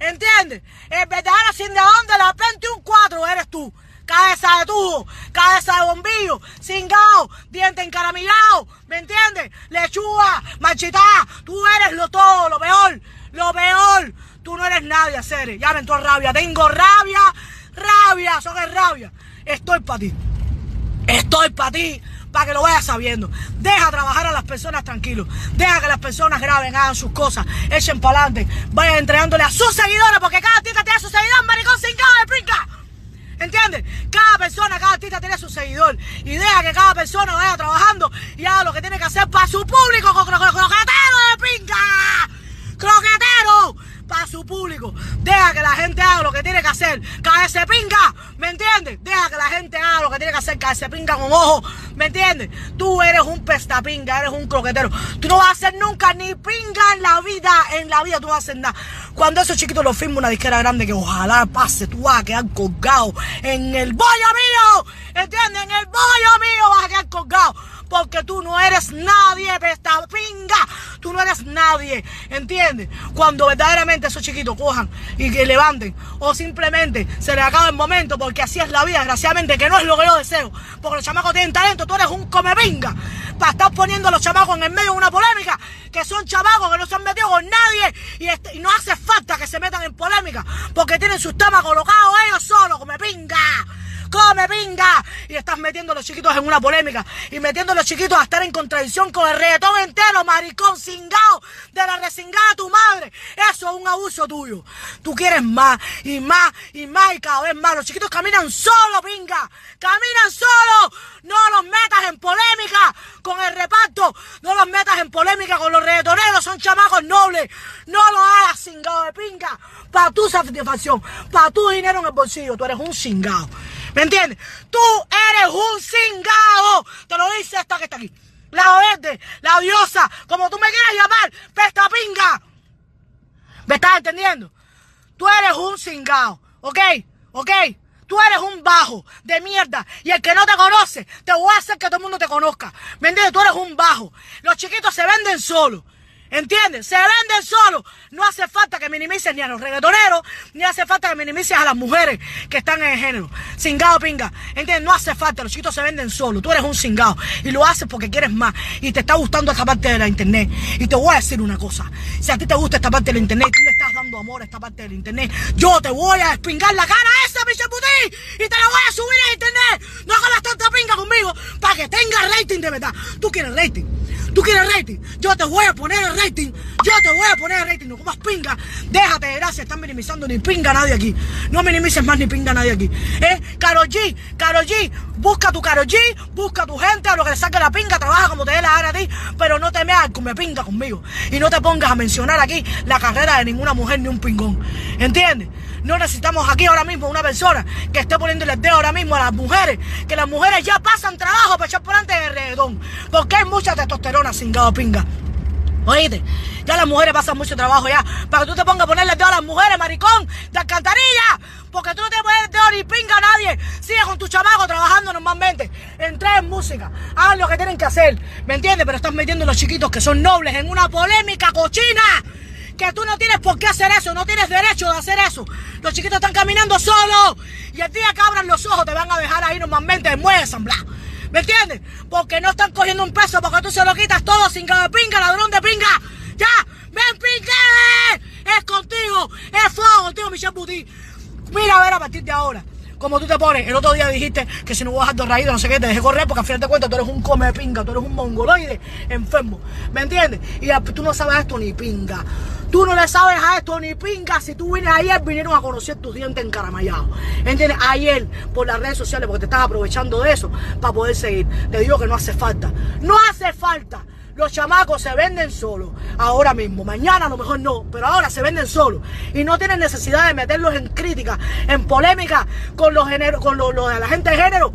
¿Entiendes? 0.00 0.62
El 0.88 1.06
verdadero 1.06 1.52
cingaón 1.52 2.06
de 2.06 2.18
la 2.18 2.34
21-4 2.34 3.32
eres 3.32 3.48
tú. 3.48 3.72
Cabeza 4.08 4.48
de 4.60 4.64
tubo, 4.64 5.06
cabeza 5.32 5.74
de 5.74 5.82
bombillo, 5.82 6.40
cingao, 6.62 7.28
diente 7.50 7.82
encaramillado, 7.82 8.66
¿me 8.86 9.00
entiendes? 9.00 9.52
Lechuga, 9.68 10.42
marchitada, 10.60 11.28
tú 11.44 11.54
eres 11.76 11.92
lo 11.92 12.08
todo, 12.08 12.48
lo 12.48 12.58
peor, 12.58 13.02
lo 13.32 13.52
peor. 13.52 14.14
Tú 14.42 14.56
no 14.56 14.64
eres 14.64 14.82
nadie, 14.82 15.22
Cere. 15.22 15.58
Ya 15.58 15.74
me 15.74 15.80
entró 15.80 15.98
rabia. 15.98 16.32
Tengo 16.32 16.66
rabia, 16.70 17.20
rabia, 17.74 18.38
que 18.40 18.64
es 18.64 18.74
rabia. 18.74 19.12
Estoy 19.44 19.80
para 19.80 19.98
ti. 19.98 20.14
Estoy 21.06 21.50
para 21.50 21.70
ti, 21.70 22.02
para 22.32 22.46
que 22.46 22.54
lo 22.54 22.62
vayas 22.62 22.86
sabiendo. 22.86 23.30
Deja 23.58 23.90
trabajar 23.90 24.26
a 24.26 24.32
las 24.32 24.44
personas 24.44 24.84
tranquilos. 24.84 25.28
Deja 25.52 25.82
que 25.82 25.88
las 25.88 25.98
personas 25.98 26.40
graben, 26.40 26.74
hagan 26.74 26.94
sus 26.94 27.12
cosas, 27.12 27.44
echen 27.70 28.00
para 28.00 28.24
adelante, 28.24 28.50
vayan 28.72 28.96
entregándole 28.96 29.44
a 29.44 29.50
sus 29.50 29.74
seguidores, 29.74 30.18
porque 30.18 30.40
cada 30.40 30.56
artista 30.56 30.82
tiene 30.82 30.98
su 30.98 31.10
seguidor, 31.10 31.44
maricón 31.44 31.78
cingado 31.78 32.12
de 32.20 32.34
pinca. 32.34 32.77
¿Entiendes? 33.38 33.84
Cada 34.10 34.38
persona, 34.38 34.78
cada 34.78 34.94
artista 34.94 35.20
tiene 35.20 35.38
su 35.38 35.48
seguidor. 35.48 35.96
Y 36.24 36.36
deja 36.36 36.62
que 36.62 36.72
cada 36.72 36.94
persona 36.94 37.34
vaya 37.34 37.56
trabajando 37.56 38.10
y 38.36 38.44
haga 38.44 38.64
lo 38.64 38.72
que 38.72 38.80
tiene 38.80 38.98
que 38.98 39.04
hacer 39.04 39.28
para 39.28 39.46
su 39.46 39.60
público, 39.60 40.12
cro 40.12 40.24
croquetero 40.24 41.18
de 41.30 41.58
pinga. 41.58 42.28
Croquetero. 42.76 43.76
Para 44.08 44.26
su 44.26 44.44
público. 44.44 44.92
Deja 45.18 45.52
que 45.52 45.60
la 45.60 45.70
gente 45.70 46.02
haga 46.02 46.22
lo 46.22 46.32
que 46.32 46.42
tiene 46.42 46.62
que 46.62 46.68
hacer. 46.68 47.00
ese 47.44 47.66
pinga, 47.66 48.14
¿me 48.38 48.50
entiendes? 48.50 48.98
Deja 49.02 49.28
que 49.28 49.36
la 49.36 49.44
gente 49.44 49.76
haga 49.76 50.02
lo 50.02 50.10
que 50.10 50.16
tiene 50.16 50.32
que 50.32 50.38
hacer. 50.38 50.58
ese 50.72 50.88
pinga 50.88 51.14
con 51.16 51.30
ojo, 51.30 51.62
¿me 51.94 52.06
entiendes? 52.06 52.48
Tú 52.76 53.00
eres 53.02 53.20
un 53.20 53.44
pestapinga, 53.44 54.20
eres 54.20 54.32
un 54.32 54.48
croquetero. 54.48 54.90
Tú 55.20 55.28
no 55.28 55.36
vas 55.36 55.48
a 55.48 55.50
hacer 55.52 55.74
nunca 55.78 56.14
ni 56.14 56.34
pinga 56.34 56.94
en 56.94 57.02
la 57.02 57.20
vida, 57.20 57.52
en 57.74 57.88
la 57.88 58.02
vida 58.02 58.16
tú 58.16 58.22
no 58.22 58.28
vas 58.28 58.36
a 58.36 58.50
hacer 58.50 58.56
nada. 58.56 58.74
Cuando 59.14 59.40
esos 59.40 59.56
chiquitos 59.56 59.84
lo 59.84 59.92
firma 59.92 60.18
una 60.18 60.28
disquera 60.28 60.58
grande 60.58 60.86
que 60.86 60.92
ojalá 60.92 61.46
pase, 61.46 61.86
tú 61.86 62.02
vas 62.02 62.20
a 62.20 62.24
quedar 62.24 62.48
colgado 62.54 63.12
en 63.42 63.74
el 63.74 63.92
bollo 63.92 64.08
mío, 64.08 64.92
¿entiendes? 65.14 65.62
En 65.62 65.70
el 65.70 65.86
bollo 65.86 66.38
mío 66.40 66.70
vas 66.70 66.84
a 66.84 66.88
quedar 66.88 67.08
colgado 67.08 67.54
porque 67.88 68.22
tú 68.24 68.42
no 68.42 68.58
eres 68.60 68.92
nadie, 68.92 69.58
pesta 69.58 70.06
pinga. 70.06 70.68
Tú 71.00 71.12
no 71.12 71.20
eres 71.20 71.44
nadie, 71.44 72.04
¿entiendes? 72.28 72.88
Cuando 73.14 73.46
verdaderamente 73.46 74.08
esos 74.08 74.22
chiquitos 74.22 74.56
cojan 74.56 74.88
y 75.16 75.30
que 75.30 75.46
levanten, 75.46 75.94
o 76.18 76.34
simplemente 76.34 77.06
se 77.20 77.34
les 77.34 77.44
acaba 77.44 77.68
el 77.68 77.74
momento, 77.74 78.18
porque 78.18 78.42
así 78.42 78.60
es 78.60 78.70
la 78.70 78.84
vida, 78.84 78.98
desgraciadamente, 78.98 79.56
que 79.56 79.68
no 79.68 79.78
es 79.78 79.84
lo 79.84 79.96
que 79.96 80.06
yo 80.06 80.16
deseo, 80.16 80.52
porque 80.82 80.96
los 80.96 81.04
chamacos 81.04 81.32
tienen 81.32 81.52
talento, 81.52 81.86
tú 81.86 81.94
eres 81.94 82.08
un 82.08 82.28
come 82.28 82.54
pinga, 82.56 82.94
para 83.38 83.52
estar 83.52 83.72
poniendo 83.72 84.08
a 84.08 84.10
los 84.10 84.20
chamacos 84.20 84.56
en 84.56 84.64
el 84.64 84.72
medio 84.72 84.92
de 84.92 84.96
una 84.96 85.10
polémica, 85.10 85.58
que 85.92 86.04
son 86.04 86.24
chamacos 86.24 86.70
que 86.72 86.78
no 86.78 86.86
se 86.86 86.94
han 86.96 87.04
metido 87.04 87.28
con 87.28 87.44
nadie, 87.44 87.94
y, 88.18 88.28
este, 88.28 88.58
no 88.58 88.70
hace 88.70 88.96
falta 88.96 89.36
que 89.36 89.46
se 89.46 89.60
metan 89.60 89.82
en 89.84 89.94
polémica, 89.94 90.44
porque 90.74 90.98
tienen 90.98 91.20
sus 91.20 91.36
temas 91.38 91.62
colocados 91.62 92.14
ellos 92.26 92.42
solos, 92.42 92.78
come 92.78 92.98
pinga 92.98 93.36
come 94.10 94.48
pinga. 94.48 95.04
Y 95.28 95.36
estás 95.36 95.58
metiendo 95.58 95.92
a 95.92 95.96
los 95.96 96.04
chiquitos 96.04 96.36
en 96.36 96.46
una 96.46 96.60
polémica 96.60 97.04
y 97.30 97.40
metiendo 97.40 97.72
a 97.72 97.76
los 97.76 97.84
chiquitos 97.84 98.18
a 98.18 98.24
estar 98.24 98.42
en 98.42 98.52
contradicción 98.52 99.12
con 99.12 99.28
el 99.28 99.36
reggaetón 99.36 99.78
entero, 99.80 100.24
maricón 100.24 100.78
cingado, 100.78 101.42
de 101.72 101.86
la 101.86 101.96
resingada 101.98 102.54
tu 102.56 102.68
madre. 102.68 103.12
Eso 103.50 103.68
es 103.68 103.74
un 103.80 103.86
abuso 103.86 104.26
tuyo. 104.26 104.64
Tú 105.02 105.14
quieres 105.14 105.42
más 105.42 105.78
y 106.04 106.20
más 106.20 106.52
y 106.72 106.86
más 106.86 107.14
y 107.14 107.20
cada 107.20 107.42
vez 107.42 107.54
más. 107.54 107.76
Los 107.76 107.86
chiquitos 107.86 108.10
caminan 108.10 108.50
solo, 108.50 109.00
pinga. 109.02 109.50
Caminan 109.78 110.30
solo. 110.30 110.94
No 111.22 111.36
los 111.50 111.64
metas 111.64 112.08
en 112.08 112.18
polémica 112.18 112.94
con 113.22 113.40
el 113.40 113.54
reparto. 113.54 114.14
No 114.42 114.54
los 114.54 114.66
metas 114.68 114.98
en 114.98 115.10
polémica 115.10 115.58
con 115.58 115.72
los 115.72 115.82
reggaetoneros. 115.82 116.44
Son 116.44 116.58
chamacos 116.58 117.02
nobles. 117.04 117.50
No 117.86 117.98
lo 118.12 118.18
hagas 118.18 118.60
cingado 118.60 119.04
de 119.04 119.12
pinga. 119.12 119.58
Para 119.90 120.10
tu 120.10 120.28
satisfacción. 120.28 121.02
Para 121.30 121.50
tu 121.50 121.68
dinero 121.68 122.00
en 122.00 122.06
el 122.06 122.12
bolsillo. 122.12 122.56
Tú 122.56 122.64
eres 122.64 122.78
un 122.78 122.94
cingado. 122.94 123.48
¿Me 123.94 124.02
entiendes? 124.02 124.38
Tú 124.70 124.78
eres 125.30 125.54
un 125.54 125.80
cingado. 125.80 126.86
Te 127.06 127.16
lo 127.16 127.30
dice 127.32 127.56
esta 127.56 127.78
que 127.78 127.84
está 127.84 127.96
aquí. 127.96 128.12
La 128.50 128.78
verde, 128.78 129.20
la 129.42 129.60
diosa, 129.60 130.10
como 130.26 130.48
tú 130.48 130.58
me 130.58 130.70
quieras 130.70 130.94
llamar, 130.94 131.32
pesta 131.54 131.88
pinga. 131.88 132.42
¿Me 133.66 133.74
estás 133.74 133.98
entendiendo? 133.98 134.50
Tú 135.16 135.28
eres 135.28 135.52
un 135.56 135.78
cingado, 135.78 136.40
¿ok? 136.62 136.78
¿Ok? 137.32 137.50
Tú 138.06 138.18
eres 138.22 138.38
un 138.38 138.62
bajo 138.62 139.04
de 139.22 139.40
mierda. 139.42 139.86
Y 140.02 140.10
el 140.10 140.22
que 140.22 140.34
no 140.34 140.46
te 140.46 140.56
conoce, 140.56 141.06
te 141.24 141.32
voy 141.34 141.54
a 141.54 141.58
hacer 141.58 141.76
que 141.76 141.86
todo 141.86 141.96
el 141.96 142.02
mundo 142.02 142.18
te 142.18 142.26
conozca. 142.26 142.72
¿Me 143.00 143.10
entiendes? 143.10 143.32
Tú 143.32 143.40
eres 143.40 143.52
un 143.52 143.76
bajo. 143.76 144.12
Los 144.42 144.56
chiquitos 144.56 144.94
se 144.94 145.04
venden 145.04 145.38
solos. 145.38 145.82
¿Entiendes? 146.30 146.86
Se 146.86 146.96
venden 146.96 147.42
solos. 147.42 147.82
No 148.10 148.24
hace 148.24 148.46
falta 148.48 148.78
que 148.78 148.88
minimices 148.88 149.34
ni 149.34 149.40
a 149.40 149.48
los 149.48 149.60
reggaetoneros, 149.60 150.22
ni 150.54 150.64
hace 150.64 150.86
falta 150.86 151.10
que 151.10 151.16
minimices 151.16 151.56
a 151.56 151.64
las 151.64 151.76
mujeres 151.76 152.18
que 152.48 152.58
están 152.58 152.82
en 152.82 152.92
el 152.92 152.98
género. 152.98 153.30
Cingado 153.58 153.98
pinga. 153.98 154.32
¿Entiendes? 154.54 154.82
No 154.82 154.92
hace 154.92 155.14
falta. 155.14 155.42
Los 155.42 155.52
chiquitos 155.52 155.74
se 155.74 155.82
venden 155.82 156.10
solos. 156.10 156.42
Tú 156.42 156.52
eres 156.52 156.62
un 156.62 156.74
cingado. 156.74 157.16
Y 157.44 157.50
lo 157.50 157.64
haces 157.64 157.88
porque 157.88 158.10
quieres 158.10 158.30
más. 158.30 158.54
Y 158.80 158.92
te 158.92 159.00
está 159.00 159.14
gustando 159.14 159.52
esta 159.52 159.64
parte 159.64 159.88
de 159.88 159.98
la 159.98 160.08
internet. 160.08 160.50
Y 160.78 160.86
te 160.86 160.96
voy 160.96 161.14
a 161.14 161.16
decir 161.16 161.40
una 161.40 161.56
cosa. 161.56 161.90
Si 162.20 162.30
a 162.30 162.38
ti 162.38 162.46
te 162.46 162.54
gusta 162.54 162.76
esta 162.76 162.90
parte 162.90 163.06
de 163.06 163.14
la 163.14 163.18
internet 163.20 163.48
tú 163.52 163.62
le 163.64 163.70
estás 163.70 163.92
dando 163.94 164.18
amor 164.18 164.42
a 164.42 164.44
esta 164.44 164.60
parte 164.60 164.82
de 164.82 164.88
la 164.88 164.94
internet, 164.94 165.32
yo 165.56 165.80
te 165.80 165.90
voy 165.90 166.20
a 166.20 166.32
espingar 166.32 166.74
la 166.74 166.86
cara 166.86 167.00
a 167.00 167.26
esa, 167.26 167.44
bicha 167.44 167.64
putí. 167.68 168.16
Y 168.34 168.48
te 168.48 168.56
la 168.56 168.68
voy 168.68 168.80
a 168.88 168.92
subir 168.92 169.18
a 169.28 169.32
internet. 169.34 170.06
No 170.06 170.14
hagas 170.14 170.42
tanta 170.42 170.70
pinga 170.70 170.96
conmigo 170.96 171.34
para 171.60 171.74
que 171.74 171.88
tenga 171.88 172.28
rating 172.38 172.60
de 172.60 172.70
verdad. 172.70 172.92
Tú 173.20 173.30
quieres 173.30 173.54
rating. 173.54 173.84
Tú 174.34 174.42
quieres 174.42 174.72
rating. 174.74 174.98
Yo 175.20 175.36
te 175.36 175.44
voy 175.44 175.64
a 175.64 175.74
poner 175.74 175.98
el 176.02 176.16
rating. 176.16 176.52
Yo 176.84 176.92
te 177.02 177.08
voy 177.08 177.26
a 177.32 177.36
poner 177.36 177.60
el 177.62 177.68
rating. 177.68 177.86
No 177.86 177.96
comas 177.96 178.16
pinga. 178.18 178.56
Déjate 178.90 179.26
de 179.26 179.34
gracia. 179.36 179.62
Están 179.62 179.80
minimizando 179.80 180.28
ni 180.28 180.38
pinga 180.38 180.72
nadie 180.72 180.94
aquí. 180.94 181.14
No 181.50 181.62
minimices 181.62 182.04
más 182.04 182.18
ni 182.18 182.26
pinga 182.26 182.54
nadie 182.54 182.72
aquí. 182.72 182.90
¿Eh? 183.20 183.40
Karol 183.58 183.88
G. 183.88 184.14
Karol 184.36 184.66
G. 184.66 184.90
Busca 185.16 185.50
tu 185.50 185.60
Karol 185.60 185.86
G. 185.86 185.96
Busca 186.34 186.66
tu 186.66 186.76
gente. 186.76 187.08
A 187.08 187.16
lo 187.16 187.24
que 187.24 187.30
le 187.30 187.36
saque 187.36 187.58
la 187.58 187.70
pinga. 187.70 187.98
Trabaja 187.98 188.28
como 188.28 188.44
te 188.44 188.52
dé 188.52 188.62
la 188.62 188.70
gana 188.74 188.88
a 188.90 188.92
ti. 188.92 189.08
Pero 189.38 189.58
no 189.58 189.72
te 189.72 189.84
me 189.84 189.92
hagas 189.92 190.10
me 190.22 190.34
pinga 190.34 190.64
conmigo. 190.64 191.02
Y 191.30 191.38
no 191.38 191.50
te 191.50 191.60
pongas 191.60 191.90
a 191.90 191.94
mencionar 191.94 192.40
aquí 192.40 192.64
la 192.86 192.98
carrera 192.98 193.38
de 193.38 193.46
ninguna 193.46 193.74
mujer 193.74 194.00
ni 194.00 194.08
un 194.08 194.18
pingón. 194.18 194.60
¿Entiendes? 194.98 195.48
No 195.84 195.96
necesitamos 195.96 196.48
aquí 196.50 196.66
ahora 196.66 196.84
mismo 196.84 197.08
una 197.08 197.22
persona 197.22 197.64
que 197.92 198.00
esté 198.00 198.18
poniéndole 198.18 198.54
el 198.54 198.60
dedo 198.60 198.74
ahora 198.74 198.92
mismo 198.92 199.14
a 199.14 199.20
las 199.20 199.32
mujeres. 199.32 199.78
Que 200.06 200.16
las 200.16 200.28
mujeres 200.28 200.64
ya 200.64 200.78
pasan 200.80 201.16
trabajo 201.16 201.56
para 201.56 201.66
echar 201.66 201.82
por 201.82 201.94
delante 201.94 202.14
de 202.14 202.28
redón. 202.28 202.80
Porque 203.10 203.36
hay 203.36 203.44
mucha 203.44 203.74
testosterona 203.74 204.17
cingado 204.32 204.72
pinga. 204.72 205.04
Oíste, 205.86 206.22
ya 206.66 206.76
las 206.76 206.86
mujeres 206.86 207.14
pasan 207.14 207.38
mucho 207.38 207.56
trabajo 207.56 207.88
ya. 207.88 208.04
Para 208.28 208.44
que 208.44 208.50
tú 208.50 208.56
te 208.56 208.64
pongas 208.64 208.84
a 208.84 208.86
ponerle 208.86 209.14
el 209.14 209.22
a 209.22 209.30
las 209.30 209.42
mujeres, 209.42 209.78
maricón, 209.78 210.28
de 210.52 210.58
alcantarilla. 210.58 211.40
Porque 211.70 211.94
tú 211.94 212.02
no 212.02 212.10
te 212.10 212.16
pones 212.22 212.44
el 212.44 212.50
dedo 212.50 212.70
ni 212.72 212.84
pinga 212.84 213.16
a 213.16 213.20
nadie. 213.20 213.58
Sigue 213.80 214.00
con 214.04 214.18
tu 214.18 214.28
chamaco 214.28 214.66
trabajando 214.66 215.12
normalmente. 215.12 215.70
Entra 215.98 216.38
en 216.38 216.48
música. 216.48 216.90
Hagan 217.16 217.38
lo 217.38 217.48
que 217.48 217.56
tienen 217.56 217.78
que 217.78 217.86
hacer. 217.86 218.18
¿Me 218.46 218.56
entiendes? 218.56 218.84
Pero 218.84 218.96
estás 218.96 219.14
metiendo 219.14 219.44
a 219.44 219.46
los 219.46 219.56
chiquitos 219.56 219.90
que 219.90 220.00
son 220.00 220.20
nobles 220.20 220.54
en 220.54 220.68
una 220.68 220.88
polémica 220.88 221.52
cochina 221.52 222.02
que 222.76 222.92
tú 222.92 223.04
no 223.04 223.18
tienes 223.18 223.40
por 223.40 223.58
qué 223.58 223.66
hacer 223.66 223.90
eso, 223.90 224.14
no 224.14 224.24
tienes 224.24 224.48
derecho 224.48 224.90
de 224.90 224.96
hacer 224.96 225.18
eso. 225.26 225.44
Los 225.82 225.92
chiquitos 225.92 226.16
están 226.16 226.32
caminando 226.32 226.78
solos 226.78 227.36
y 227.72 227.80
el 227.80 227.92
día 227.92 228.12
que 228.14 228.20
abran 228.20 228.46
los 228.46 228.64
ojos 228.66 228.84
te 228.84 228.94
van 228.94 229.10
a 229.10 229.18
dejar 229.18 229.42
ahí 229.42 229.58
normalmente 229.58 230.10
en 230.10 230.22
ensamblado. 230.26 230.86
¿Me 231.30 231.40
entiendes? 231.40 231.80
Porque 232.08 232.40
no 232.40 232.50
están 232.50 232.72
cogiendo 232.72 233.04
un 233.04 233.12
peso 233.12 233.40
porque 233.40 233.62
tú 233.62 233.70
se 233.70 233.84
lo 233.84 233.94
quitas 233.94 234.24
todo 234.24 234.48
sin 234.50 234.66
que 234.66 234.74
de 234.74 234.90
pinga, 234.90 235.20
ladrón 235.20 235.50
de 235.50 235.60
pinga. 235.60 236.00
¡Ya! 236.36 236.46
¡Ven, 236.90 237.18
pingue! 237.18 238.54
Es 238.56 238.64
contigo, 238.64 239.30
es 239.52 239.72
fuego 239.72 240.02
contigo, 240.04 240.30
Michelle 240.30 240.52
Bouti. 240.52 240.86
Mira 241.50 241.78
a 241.78 241.82
ver 241.84 241.92
a 241.94 241.98
partir 241.98 242.22
de 242.22 242.32
ahora 242.32 242.64
como 242.98 243.18
tú 243.18 243.26
te 243.26 243.38
pones. 243.38 243.66
El 243.66 243.74
otro 243.74 243.92
día 243.92 244.08
dijiste 244.08 244.46
que 244.64 244.74
si 244.74 244.84
no 244.84 244.92
vas 244.92 245.10
a 245.10 245.24
raído, 245.24 245.52
no 245.52 245.58
sé 245.58 245.68
qué, 245.68 245.80
te 245.80 245.86
dejé 245.86 246.00
correr 246.00 246.26
porque 246.26 246.40
al 246.40 246.46
final 246.46 246.60
de 246.60 246.68
cuentas 246.68 246.90
tú 246.90 246.96
eres 246.96 247.08
un 247.08 247.22
come 247.22 247.52
pinga, 247.52 247.84
tú 247.84 247.92
eres 247.92 248.02
un 248.02 248.14
mongoloide 248.14 248.80
enfermo. 249.08 249.60
¿Me 249.92 250.02
entiendes? 250.02 250.40
Y 250.60 250.68
tú 250.92 251.02
no 251.02 251.14
sabes 251.14 251.38
esto 251.38 251.58
ni 251.58 251.72
pinga. 251.72 252.24
Tú 252.70 252.84
no 252.84 252.94
le 252.94 253.08
sabes 253.08 253.38
a 253.42 253.58
esto 253.58 253.80
ni 253.80 253.94
pinga. 253.94 254.40
Si 254.40 254.54
tú 254.54 254.74
vienes 254.74 254.92
ayer, 254.92 255.22
vinieron 255.22 255.54
a 255.54 255.62
conocer 255.62 255.96
tus 255.96 256.14
dientes 256.14 256.44
encaramallados. 256.44 257.08
¿Entiendes? 257.44 257.78
Ayer, 257.88 258.26
por 258.52 258.66
las 258.66 258.78
redes 258.78 258.98
sociales, 258.98 259.26
porque 259.26 259.40
te 259.40 259.46
estás 259.46 259.62
aprovechando 259.62 260.20
de 260.20 260.32
eso 260.32 260.50
para 260.80 260.92
poder 260.92 261.16
seguir. 261.16 261.46
Te 261.70 261.80
digo 261.80 261.98
que 261.98 262.06
no 262.06 262.14
hace 262.14 262.34
falta. 262.34 262.70
No 263.00 263.14
hace 263.30 263.52
falta. 263.54 264.04
Los 264.38 264.52
chamacos 264.52 265.02
se 265.02 265.12
venden 265.16 265.50
solos. 265.50 265.90
Ahora 266.16 266.54
mismo. 266.54 266.84
Mañana 266.84 267.26
a 267.26 267.28
lo 267.28 267.36
mejor 267.36 267.58
no. 267.58 267.84
Pero 267.90 268.06
ahora 268.06 268.30
se 268.30 268.40
venden 268.40 268.68
solos. 268.68 269.02
Y 269.34 269.42
no 269.42 269.58
tienen 269.58 269.80
necesidad 269.80 270.28
de 270.28 270.34
meterlos 270.34 270.76
en 270.76 270.86
crítica, 270.86 271.36
en 271.66 271.88
polémica 271.88 272.46
con 272.76 272.94
los, 272.94 273.08
con 273.40 273.58
los, 273.58 273.74
de 273.74 273.98
la 273.98 274.06
gente 274.06 274.30
de 274.30 274.36
género. 274.36 274.72